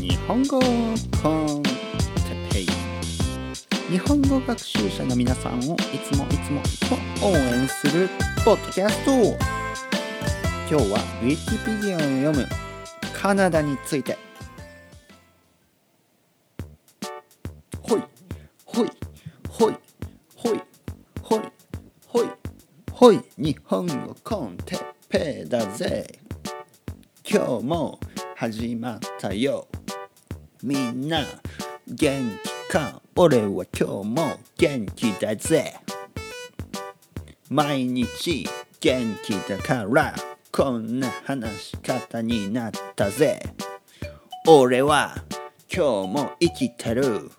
[0.00, 1.72] 日本語コンテ
[2.52, 2.66] ペイ
[3.90, 5.58] 日本語学習者の皆さんをい
[5.98, 8.08] つもいつもいつも応援する
[8.44, 9.64] ポッドキャスト
[10.70, 12.48] 今日はウィキペディアを読む。
[13.12, 14.16] カナダについて。
[17.82, 18.02] ほい。
[18.64, 18.90] ほい。
[19.50, 19.76] ほい。
[20.34, 20.62] ほい。
[21.20, 21.40] ほい。
[22.06, 22.28] ほい。
[22.90, 23.20] ほい。
[23.36, 24.78] 日本語コンテ
[25.10, 26.06] ペイだぜ
[28.44, 29.66] 始まったよ。
[30.62, 31.24] みんな
[31.88, 33.00] 元気か？
[33.16, 35.74] 俺は今日も元気だぜ。
[37.48, 38.46] 毎日
[38.80, 40.14] 元気だから
[40.52, 43.40] こんな話し方になったぜ。
[44.46, 45.14] 俺は
[45.74, 47.30] 今日も生きてる。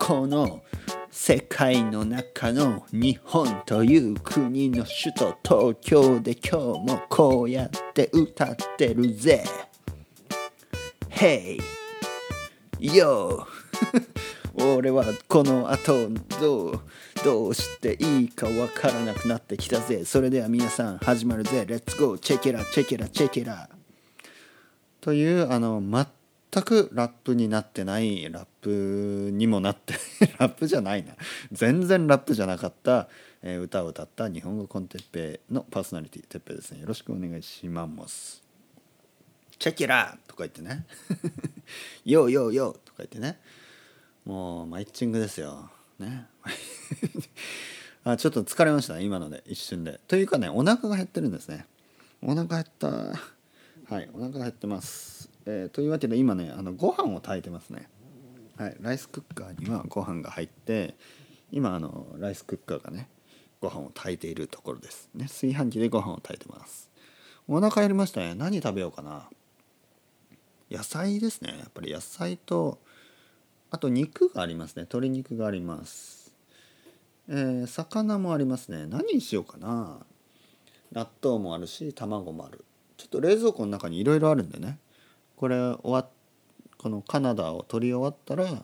[0.00, 0.64] この
[1.08, 9.44] 世界の中の日本という国の首都東京で今日もこうやって歌ってるぜ。
[11.18, 11.58] Hey!
[12.78, 13.44] Yo!
[14.54, 16.80] 俺はこの後どう
[17.24, 20.04] どうしていいかわからなくなってきたぜ。
[20.04, 21.66] それでは皆さん始まるぜ。
[21.66, 23.68] レッツゴーチェケラチェケラチェケラ
[25.00, 29.94] というあの全くラップになってないラップにもなって
[30.38, 31.16] ラップじゃないな。
[31.50, 33.08] 全然ラップじゃなかった、
[33.42, 36.82] え歌を歌った日本語コンテッペのパーソナリティテッペですね。
[36.82, 38.47] よろしくお願いします。
[39.58, 40.86] チェキラとか言ってね。
[42.04, 43.40] ヨーヨーヨーとか言ってね。
[44.24, 45.70] もうマイッチングですよ。
[45.98, 46.26] ね。
[48.04, 50.00] あちょっと疲れました今ので一瞬で。
[50.06, 51.66] というかねお腹が減ってるんですね。
[52.22, 52.88] お腹減った。
[52.88, 57.88] はいお腹が減ってます、えーというわけで今ねあのご飯を炊いてますね。
[58.56, 60.94] はいライスクッカーにはご飯が入って
[61.50, 63.08] 今あのライスクッカーがね
[63.60, 65.08] ご飯を炊いているところです。
[65.14, 66.90] ね炊飯器でご飯を炊いてます。
[67.48, 68.34] お腹減りましたね。
[68.34, 69.28] 何食べようかな。
[70.70, 71.56] 野菜ですね。
[71.58, 72.78] やっぱり野菜と
[73.70, 74.82] あと肉がありますね。
[74.82, 76.34] 鶏肉があります。
[77.28, 78.86] えー魚もありますね。
[78.86, 79.98] 何にしようかな。
[80.92, 82.64] 納豆もあるし卵もある。
[82.96, 84.78] ちょっと冷蔵庫の中にいろいろあるんでね。
[85.36, 86.08] これ終わっ
[86.78, 88.62] このカナダを取り終わったら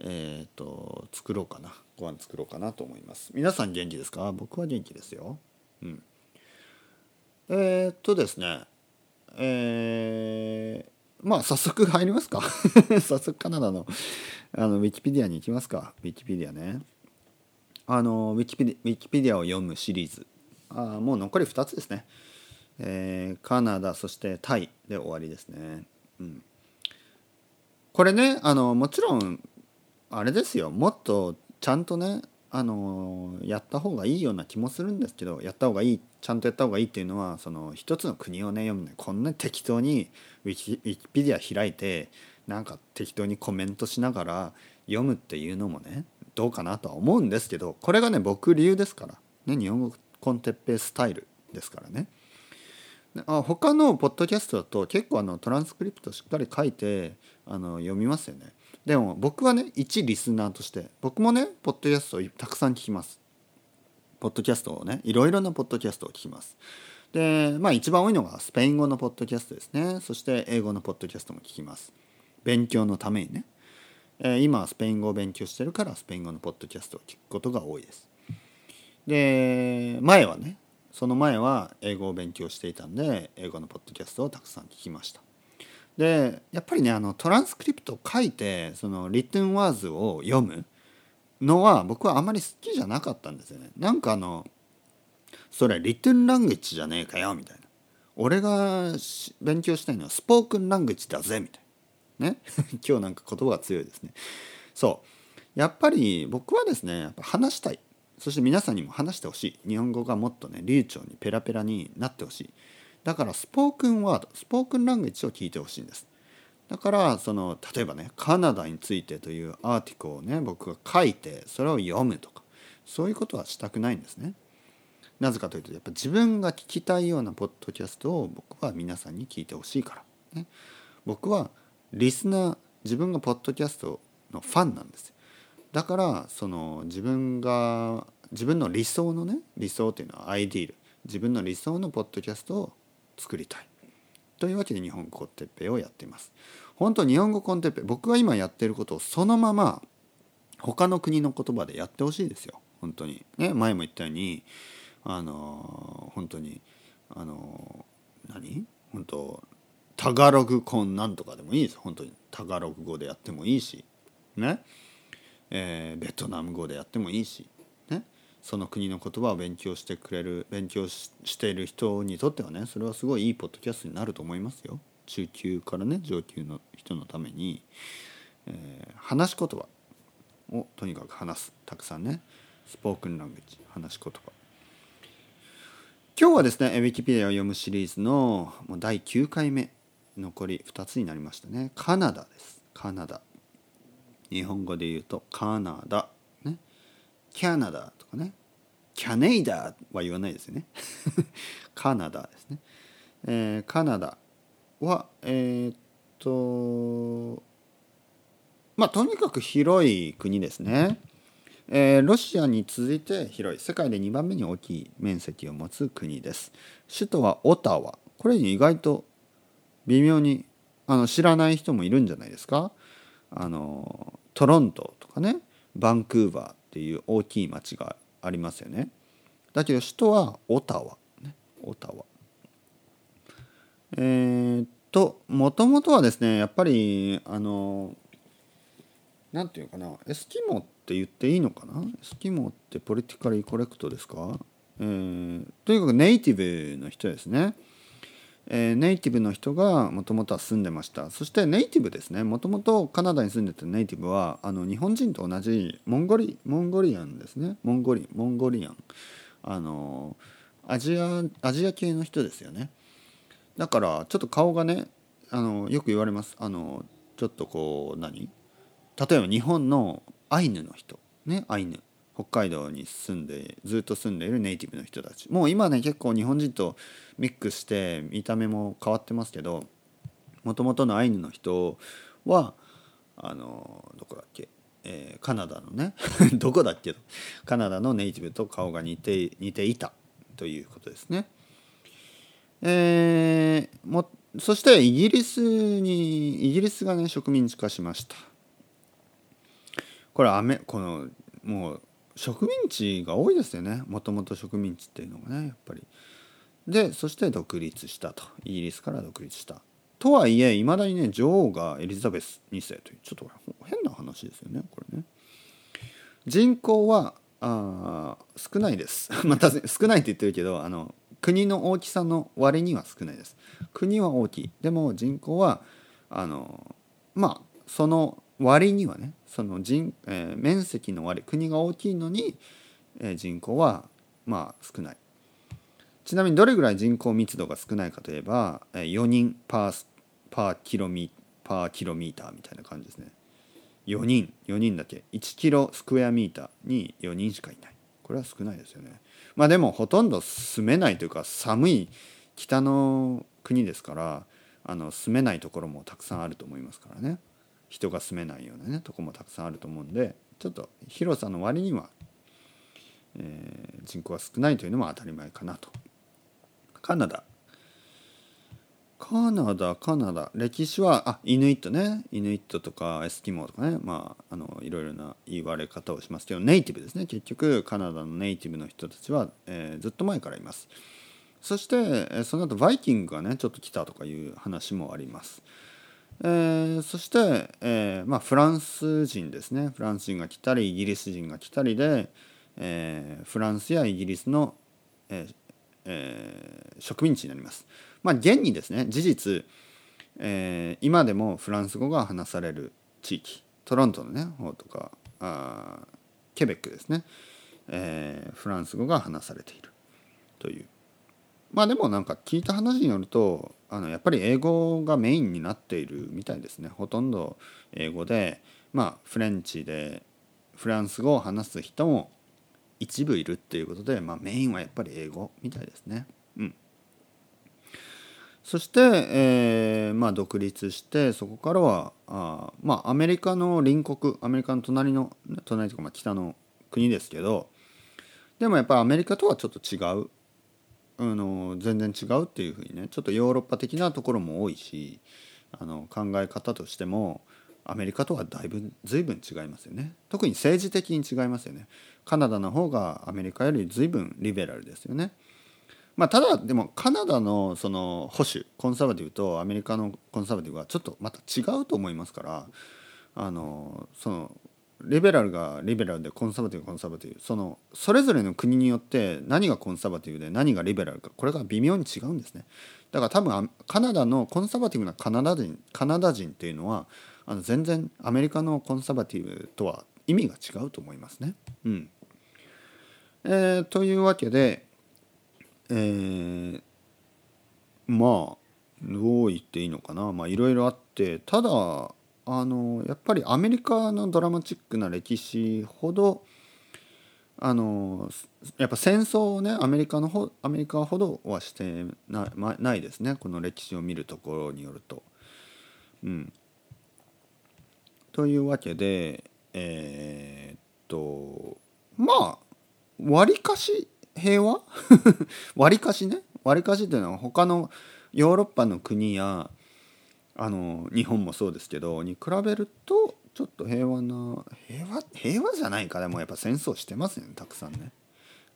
[0.00, 1.74] えっ、と作ろうかな。
[1.98, 3.30] ご飯作ろうかなと思います。
[3.34, 4.32] 皆さん元気ですか？
[4.32, 5.38] 僕は元気ですよ。
[5.82, 6.02] うん。
[7.48, 8.62] えー、っとですね。
[9.36, 12.40] えーまあ早速入りますか。
[13.00, 13.86] 早速カナダの
[14.52, 15.94] あのウィキペディアに行きますか。
[16.02, 16.82] ウィキペディアね。
[17.86, 20.26] あのウィキペディウィキペディアを読むシリーズ。
[20.70, 22.04] あもう残り2つですね、
[22.78, 25.84] えーカナダそしてタイで終わりですね、
[26.20, 26.42] うん、
[27.92, 29.40] これねあのもちろん
[30.10, 30.70] あれですよ。
[30.70, 40.10] もっとちゃんとねあのやった方がいいような気もするんですけどやった方がいいちゃんとやった方がいいっていうのはその一つの国をね読むねこんなに適当に
[40.44, 42.10] ウィキウィキペディア開いて
[42.48, 44.52] なんか適当にコメントしながら
[44.86, 49.14] 読むっていうのもねどうかなとは思うんですけどこれがね僕理由ですから、
[49.46, 52.06] ね、日本語コンテッペイスタイルですからね。
[53.26, 58.52] あ他のポッドキャストだと結構あのトランスクリプトしっかり書いてあの読みますよね。
[58.86, 63.20] でも僕はね一リスナーとして僕もねポッドキャストをたくさん聞きます。
[64.18, 66.56] ポッドキャストをねいろいろなポッドキャストを聞きます。
[67.12, 71.92] でまあ一番多いのがスペイン語のポッドキャストですねそして英語のポッドキャストも聞きます。
[72.44, 73.44] 勉強のためにね、
[74.18, 78.08] えー今はスペイン語を勉強してるからスペイン語のポッドキャストを聞くことが多いです。
[79.06, 80.56] で前はね
[80.92, 85.20] その前は英語を勉強していたんで英語のポッドキャストをたくさん聞きました。
[85.96, 90.64] でやっぱりねあのトランスクリプトを書いてそのリトゥンワーズを読む
[91.40, 93.70] のは僕はあまり好きじゃなかったんですよね。
[93.76, 94.46] なんかあの
[95.50, 97.62] それリトゥンランゲッジじゃねえかよみたいな。
[98.16, 98.92] 俺が
[99.40, 101.62] 勉強したいのはスポークンランゲッジだぜみたい
[102.18, 102.30] な。
[102.30, 102.36] ね
[102.86, 104.12] 今日なんか言葉が強いですね。
[104.74, 105.20] そう
[105.60, 107.78] やっぱり僕はですねやっぱ話したい
[108.18, 112.50] そして皆さんにも話してほしい日本語がもっとね流暢にペラペラになってほしい
[113.04, 116.06] だからスポークンワードスポークンランゲージを聞いてほしいんです。
[116.68, 122.42] だからその例えばねカナダについてというアーティクルをね僕が書いてそれを読むとか
[122.86, 124.34] そういうことはしたくないんですね。
[125.18, 129.96] なぜかというとやっぱ自分が聞きたいようなポッドキャストを僕は皆さんに聞いてほしいか
[130.34, 130.46] ら、ね、
[131.04, 131.50] 僕は
[131.92, 134.00] リスナー自分がポッドキャスト
[134.32, 135.08] のファンなんです。
[135.08, 135.14] よ
[135.72, 140.74] だからその自分が自分の理想のね理想っていうのはアイディール。
[141.04, 142.72] 自分の理想のポッドキャストを
[143.20, 143.68] 作りたい。
[144.38, 146.32] というわけで日本語コンテッペをやっています。
[146.76, 149.82] 本当日本語コンテッペ僕が今やってることをそのまま
[150.58, 152.60] 他の国の言葉でやってほしいですよ。
[152.80, 153.24] 本当に。
[153.36, 154.42] ね前も言ったように
[155.04, 156.60] あの本当に
[157.10, 157.84] あの
[158.28, 158.64] 何？
[158.92, 159.42] 本当
[159.96, 161.78] タガログコンなんとかでもいいです。
[161.78, 162.12] 本当に。
[162.30, 163.84] タガログ語でやってもいいし。
[164.36, 164.62] ね、
[165.50, 167.46] えー、ベトナム語でやってもいいし、
[168.42, 174.78] その国の言葉を勉強してくれる勉強している人にとってはねそれはすごいいいポッドキャストになると思いますよ。
[175.06, 177.62] 中級からね上級の人のために、
[178.46, 179.66] えー、話し言葉
[180.52, 181.52] をとにかく話す。
[181.66, 182.20] たくさんね
[182.66, 184.32] スポークンランゲージ話し言葉。
[186.18, 189.70] 今日はですねウィキペディアを読むシリーズのもう第9回目
[190.16, 191.72] 残り2つになりましたね。
[191.74, 192.62] カナダです。
[192.74, 193.20] カナダ。
[194.30, 196.08] 日本語で言うとカナダ。
[197.32, 198.32] キャナダとかね。
[198.94, 200.66] キャネイダは言わないですよね。
[201.74, 202.58] カナダですね、
[203.26, 204.18] えー、カナダ
[204.80, 205.76] はえー、っ
[206.18, 207.42] と
[208.76, 211.00] まあとにかく広い国ですね、
[211.68, 213.60] えー、ロシアに続いて広い。
[213.60, 216.52] 世界で2番目に大きい面積を持つ国です。
[216.92, 217.98] 首都はオタワ。
[218.18, 219.04] これに意外と
[219.86, 220.44] 微妙に
[220.86, 222.70] あの知らない人もいるんじゃないですか。
[223.30, 225.36] あのトロントとかね。
[225.76, 228.88] バンクーバーっていう大きい町がありますよね。
[229.52, 232.04] だけど首都はオタワ、ね、オタワ。
[233.96, 237.92] えー、っともともとはですねやっぱりあの
[239.32, 239.96] 何て言うかな。
[240.06, 241.82] エスキモって言っていいのかな。
[241.82, 244.38] エスキモってポリティカルコレクトですか、
[244.78, 247.54] えー、とにかくネイティブの人ですね。
[248.46, 251.10] えー、ネイティブの人がもともとは住んでました。
[251.10, 252.24] そしてネイティブですね。
[252.24, 257.56] もともとカナダに住んでたネイティブはあの日本人と同じモンゴリモンゴリアンですね。
[257.62, 258.76] モンゴリモンゴリアン。
[259.42, 260.16] あの
[260.66, 262.70] アジアアジア系の人ですよね。
[263.56, 264.88] だからちょっと顔がね
[265.30, 266.34] あのよく言われます。
[266.38, 266.84] あの
[267.16, 268.28] ちょっとこう何？
[268.96, 270.98] 例えば日本のアイヌの人。
[271.26, 271.80] ねアイヌ。
[272.14, 275.30] 北海道に住んでずっと住んでいるネイティブの人たち。
[275.30, 276.76] もう今ね結構日本人と
[277.20, 279.64] ミックスして見た目も変わってますけど
[280.42, 281.78] もともとのアイヌの人
[282.24, 282.54] は
[283.14, 284.48] あのどこだっけ、
[284.84, 285.94] えー、カナダのね
[286.32, 286.94] どこだっけ？
[287.44, 289.92] カナダのネイティブと顔が似て似ていた
[290.36, 291.28] ということですね。
[292.62, 295.42] えー、もそしてイギリス
[295.80, 298.16] にイギリスがね植民地化しました。
[300.14, 301.08] これアメこの
[301.44, 301.82] もう
[302.16, 305.82] 植民地が多いですよねもともと植民地っていうのがねやっぱり。
[306.66, 308.24] でそして独立したと。
[308.44, 309.60] イギリスから独立した。
[309.98, 313.30] とはいえいまだにね女王がエリザベス2世というちょっと
[313.66, 315.04] 変な話ですよねこれね。
[316.26, 319.10] 人口はあ少ないです。
[319.26, 323.36] また少ないって言ってるけどあの国の大きさの割には少ないです。
[323.72, 324.50] 国は大きい。
[324.60, 325.62] でも人口は
[326.08, 326.74] あの
[327.14, 332.36] まあその割にはねその人、えー、面積の割国が大きいのに、
[332.98, 333.88] えー、人口は
[334.24, 334.96] まあ少ない。
[336.10, 339.86] ちなみにどれぐらい人口密度が少ないかといえば、4人パー
[340.32, 341.08] パーキロミ
[341.44, 343.12] パーキロミーターみたいな感じですね。
[343.86, 345.04] 4人4人だけ。
[345.12, 347.74] 1キロスクエアミーターに4人しかいない。
[348.02, 349.00] これは少ないですよね。
[349.36, 351.88] まあでもほとんど住めないというか寒い
[352.34, 354.26] 北の国ですから
[354.64, 357.20] あの住めないところもたくさんあると思いますからね。
[357.68, 361.88] 人が住めないようなねとこもたくさんあると思うんでちょっと広さの割には、
[363.14, 365.70] えー、人口が少ないというのも当たり前かなと。
[366.90, 367.22] カナダ。
[368.98, 370.32] カナダカナダ。
[370.34, 372.02] 歴史はあイヌイットね。
[372.10, 373.78] イヌイットとかエスキモーとかね。
[373.80, 377.06] まああのいろいろな言われ方をしますけどネイティブですね。
[377.06, 380.66] 結局カナダのネイティブの人たちは、えー、ずっと前からいます。
[381.40, 385.44] そしてその後バイキングがねちょっと来たとかいう話もあります。
[386.24, 389.70] えー、そして、えーまあ、フランス人ですね。
[389.76, 392.10] フランス人が来たりイギリス人が来たりで、
[392.56, 394.56] えー、フランスやイギリスの、
[395.08, 395.39] えー
[395.84, 397.66] えー、植民地になります。
[398.02, 399.44] まあ、現にですね事実、
[400.18, 402.72] えー、今でもフランス語が話される
[403.02, 405.80] 地域トロントのね方とかあ
[406.34, 407.04] ケベックですね、
[407.68, 409.70] えー、フランス語が話されている
[410.38, 410.66] という
[411.52, 417.36] まあでもなんか聞いた話によるとあのやっぱり英語がメインになっているみたいですねほとんど
[417.72, 420.02] 英語でまあフレンチで
[420.56, 422.10] フランス語を話す人も
[422.80, 426.06] 一部いるっていうことで、まあ、メインはやっぱり英語みたいですね。
[426.38, 426.54] うん、
[428.42, 436.34] そして、えーまあ、独立してそこからはあ、まあ、アメリカの隣国アメリカの隣の隣とかまあ北の
[436.70, 437.48] 国ですけど
[438.38, 440.08] でもやっぱりアメリカとはちょっと違う
[440.96, 445.00] あの全然違うっていうふうにねちょっとヨーロッパ的なところも多いし
[445.52, 447.20] あの考え方としても
[447.64, 449.94] アメリカとはだいぶ随分違いますよね。
[450.08, 451.66] 特に政治的に違いますよね。
[452.04, 455.12] カナダの方がアメリカより随分リベラルですよね。
[455.96, 462.46] まあ、ただでもカナダのその保守コンサバティブとアメリカのコンサバティブはちょっとまた違うと思いますから
[463.14, 464.32] あのその
[464.82, 472.44] リベラルがリベラルでコンサバティブコンサバティブそのそれぞれの国によって何がコンサバティブで何がリベラルかこれが微妙に違うんですね。
[472.92, 476.86] だから多分カナダのコンサバティブなカナダ人カナダ人っていうのは
[477.30, 481.34] あの全然アメリカのコンサバティブとは意味が違うと思いますね。
[481.64, 481.88] うん
[483.22, 484.66] えー、というわけで、
[485.68, 486.62] えー、
[487.86, 488.36] まあ
[488.82, 496.24] どう言っていいのかなまあいろいろあってただあのやっぱりアメリカのドラマチックな歴史ほど
[497.38, 498.10] あの
[498.58, 505.04] やっぱ戦争をねアメリカのほアメリカほどはしてな,、ま、ないですねこの歴史を見るところによると。
[506.02, 506.32] うん、
[508.20, 509.24] というわけで
[509.54, 511.56] えー、っと
[511.96, 512.38] まあ
[513.02, 514.60] わりかし平和？
[515.56, 516.18] わりかしね？
[516.44, 517.70] わりかしというのは他の
[518.12, 519.50] ヨーロッパの国や
[520.36, 527.90] あの日本もそうですけどに比べるとちょっと平和な平和平和じゃないかでもやっぱ戦争してますねたくさんね、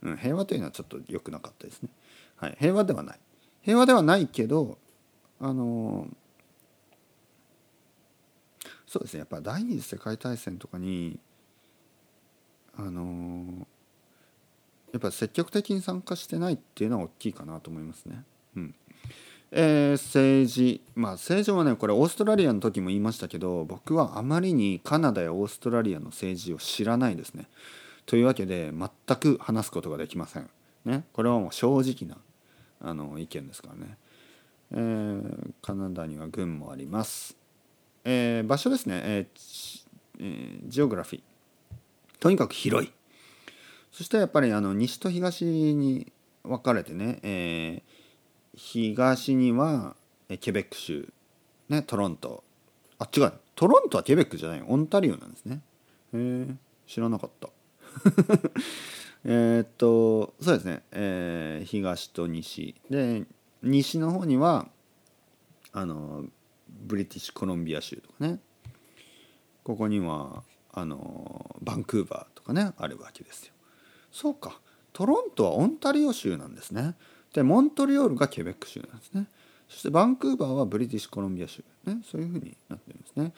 [0.02, 1.88] うん、平和というのはちょっと良くなかったですね、
[2.36, 3.18] はい、平和ではない。
[3.62, 4.76] 平和ではないけど
[5.40, 6.06] あの
[8.94, 11.18] そうですねやっぱ第二次世界大戦とかに
[12.76, 13.66] あの
[14.92, 18.22] やっぱ積極的に参加してないっていうのは大きいかなと思いますね。
[18.54, 18.74] うん
[19.50, 27.48] えー、政治まあ政治はねこれオーストラリアの時も言いましたけど僕はあまりにカナダやオーストラリアの政治を知らないですね。
[28.06, 30.48] というわけで全く話すことができません。
[30.84, 32.16] ね、これはもう正直な
[32.80, 33.98] あの意見ですからね。
[34.70, 37.36] えー、カナダには軍もあります。
[38.04, 39.84] えー、場所ですね、えー
[40.20, 41.22] えー、ジオグラフィー。
[42.20, 42.92] とにかく広い。
[43.90, 49.96] そしてやっぱりあの西と東に分かれてね、えー、東には
[50.40, 51.08] ケベック州、
[51.68, 52.44] ね、トロント。
[52.98, 53.32] あ違う。
[53.54, 54.64] トロントはケベックじゃない。
[54.66, 55.62] オンタリオなんですね。
[56.12, 56.54] へえ
[56.86, 57.48] 知らなかった。
[59.24, 62.74] えっとそうですね、えー、東と西。
[62.90, 63.24] で
[63.62, 64.68] 西の方には
[65.72, 66.26] あの
[66.84, 68.38] ブリティッシュコロンビア州とかね
[69.64, 73.52] ここにはあのバンクーバーとかねあるわけですよ。
[74.12, 74.60] そうか
[74.92, 76.94] トロントはオンタリオ州なんですね。
[77.32, 79.26] でモントリオールがケベック州なんですね。
[79.68, 83.32] そしてバンクーバーはブリティッシュコロンビア州、ね、そういうふうになってるんですね。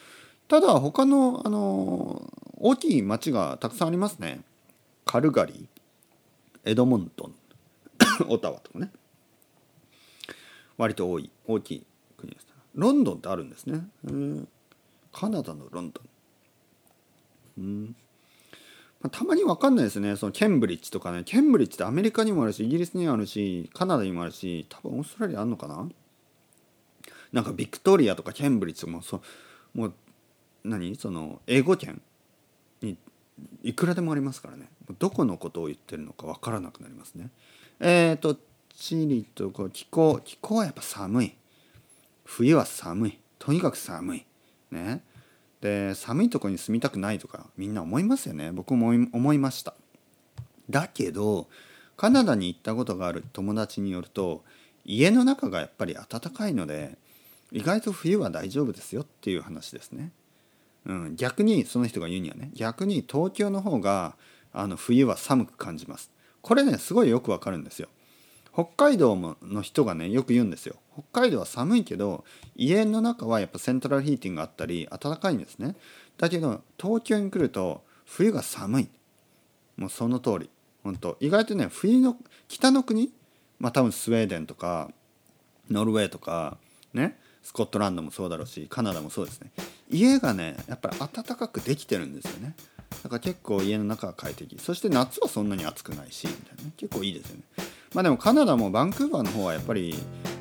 [0.48, 4.40] ただ他のあの大きい町がたくさんありますね。
[5.04, 5.66] カルガリー
[6.64, 7.34] エドモントン
[8.28, 8.90] オタワとかね
[10.76, 11.86] 割と多い大きい
[12.16, 12.46] 国です。
[12.76, 13.80] ロンドンってあるんですね。
[15.12, 16.04] カナダのロンドン。
[17.58, 17.96] うん
[19.00, 20.14] まあ、たまに分かんないですね。
[20.16, 21.24] そのケンブリッジとかね。
[21.24, 25.88] ケンブリッジってアメリカにもあるし、イギリスにもあるし、カナダにもあるし、多分オーストラリアあるのかな？
[27.32, 29.20] なんかビクトリアとかケンブリッジもそ
[29.74, 29.94] もう
[30.64, 30.94] 何？
[30.96, 32.00] その英語圏
[32.80, 32.96] に
[33.62, 34.68] いくらでもありますからね
[34.98, 37.30] どこのことを言ってるのか分からなくなりますね
[37.80, 38.38] えっ、ー、と
[38.74, 41.34] チリとこう気候気候はやっぱ寒い
[42.26, 43.18] 冬は寒い。
[43.38, 44.26] とにかく寒い。
[44.70, 45.02] ね。
[45.60, 48.52] で寒いとこに住みたくないとかみんな思いますよね。
[48.52, 49.74] 僕も思いました。
[50.68, 51.48] だけど
[51.96, 53.24] カナダに行ったことがある。
[53.32, 54.44] 友達によると
[54.84, 56.98] 家の中がやっぱり暖かいので
[57.52, 60.12] 意外と冬は大丈夫ですよっていう話ですね、
[60.84, 62.50] うん、逆にその人が言うにはね。
[62.54, 64.16] 逆に東京の方が
[64.52, 66.10] あの冬は寒く感じます。
[66.42, 67.88] これねすごいよくわかるんですよ。
[68.52, 70.76] 北海道の人がねよく言うんですよ。
[70.96, 72.24] 北海道は寒いけど
[72.54, 75.76] 家の中はやっぱセントラルヒーティングがあったり暖かいんですね。
[76.16, 78.88] だけど東京に来ると冬が寒い。
[79.76, 80.50] もうその通り。
[80.82, 82.16] 本当意外とね冬の
[82.48, 83.12] 北の国？
[83.58, 84.90] まあ多分スウェーデンとか
[85.70, 86.56] ノルウェーとか
[86.94, 87.18] ね？
[87.42, 89.50] スコットランドもそうだろうしカナダもそうですね。
[89.90, 92.54] 家がねやっぱり暖かくできてるんですよね。
[93.02, 94.58] だから結構家の中は快適。
[94.58, 97.42] そして夏はそんなに暑くないしみたいな、ね、結構いいですよね。
[97.92, 99.94] まあでもカナダもバンクーバーの方はやっぱり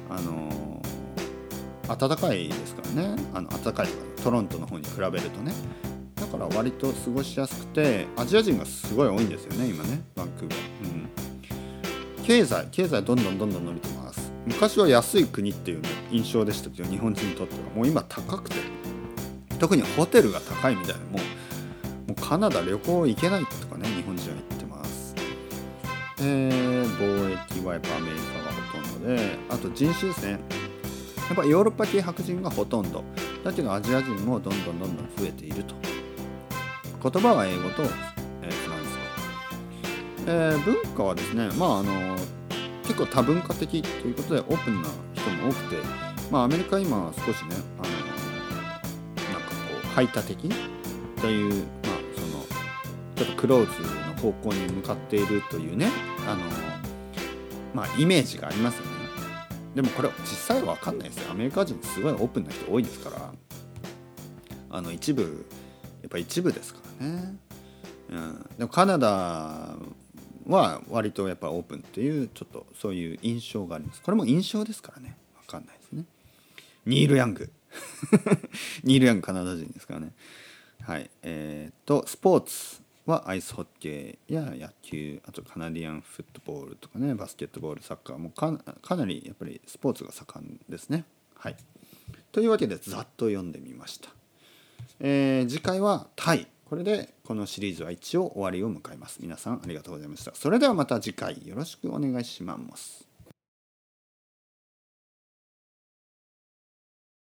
[0.09, 0.81] あの、
[1.87, 3.15] 暖かいですからね。
[3.33, 3.87] あの暖かい
[4.23, 5.53] トロントの方に比べるとね。
[6.15, 10.01] だから割と過ごしやすくてアジア人がすごい多いんですよね今ね。
[10.15, 14.31] バンクーバー、うん、経済経済どんどんどんどん伸びてます。
[14.45, 17.69] 昔は安い国っていう、ね、印象でしたけど日本人にとっては。
[17.75, 18.55] もう今高くて。
[19.59, 20.99] 特にホテルが高いみたいな。
[21.01, 21.13] もう
[22.07, 25.15] もうカナダ旅行行けないとかね日本人は言ってます。
[26.19, 28.44] えー、貿易はやっぱアメリカ
[29.05, 30.39] であと人種ですね。
[31.27, 33.03] やっぱヨーロッパ系白人がほとんど。
[33.43, 35.75] だけどアジア人もどんどんどんどん増えていると。
[37.11, 38.95] 言葉は英語と、え、フランス
[40.25, 42.15] 語、えー、文化はですねまああの
[42.81, 45.75] 結構多文化的ということでオープンな人も多くて、
[46.31, 47.93] まあ、アメリカ今少しねあの
[49.31, 50.49] なんかこう排他的
[51.21, 51.65] という、まあ、
[52.15, 52.45] その
[53.15, 55.89] ちょっとクローズの方向に向かっているというね
[56.27, 56.41] あの、
[57.73, 58.94] まあ、イメージがありますよね。
[59.75, 61.31] でもこれ実際は分かんないですよ。
[61.31, 63.33] アメリカ人すごいオープンな人多いですから。
[64.69, 65.45] あの一部
[66.01, 67.35] やっぱ一部ですからね、
[68.09, 69.77] うん、でもカナダ
[70.47, 74.01] は割とやっぱオープンっていうちょっとそういう印象があります。
[74.01, 75.17] これも印象ですからね。
[75.41, 76.03] 分かんないですね。
[76.85, 77.51] ニール・ヤング。
[78.83, 80.11] ニール・ヤングカナダ人ですからね。
[80.81, 81.09] はい。
[81.23, 82.81] えー、っとスポーツ。
[83.05, 91.05] はアイスホッケーや野球あとカナディアンフットボールとかねバスケットボールサッカーもかかなりやっぱりスポーツが盛んですね。
[91.37, 91.55] はい、
[92.31, 94.09] というわけでざっと読んでみました。
[94.99, 99.19] えー、次回はタイこれでこのシリーズは一応終わりを迎えます。
[99.21, 100.33] 皆さんありがとうございました。
[100.33, 103.04] それではまた次回よろしくお願いします。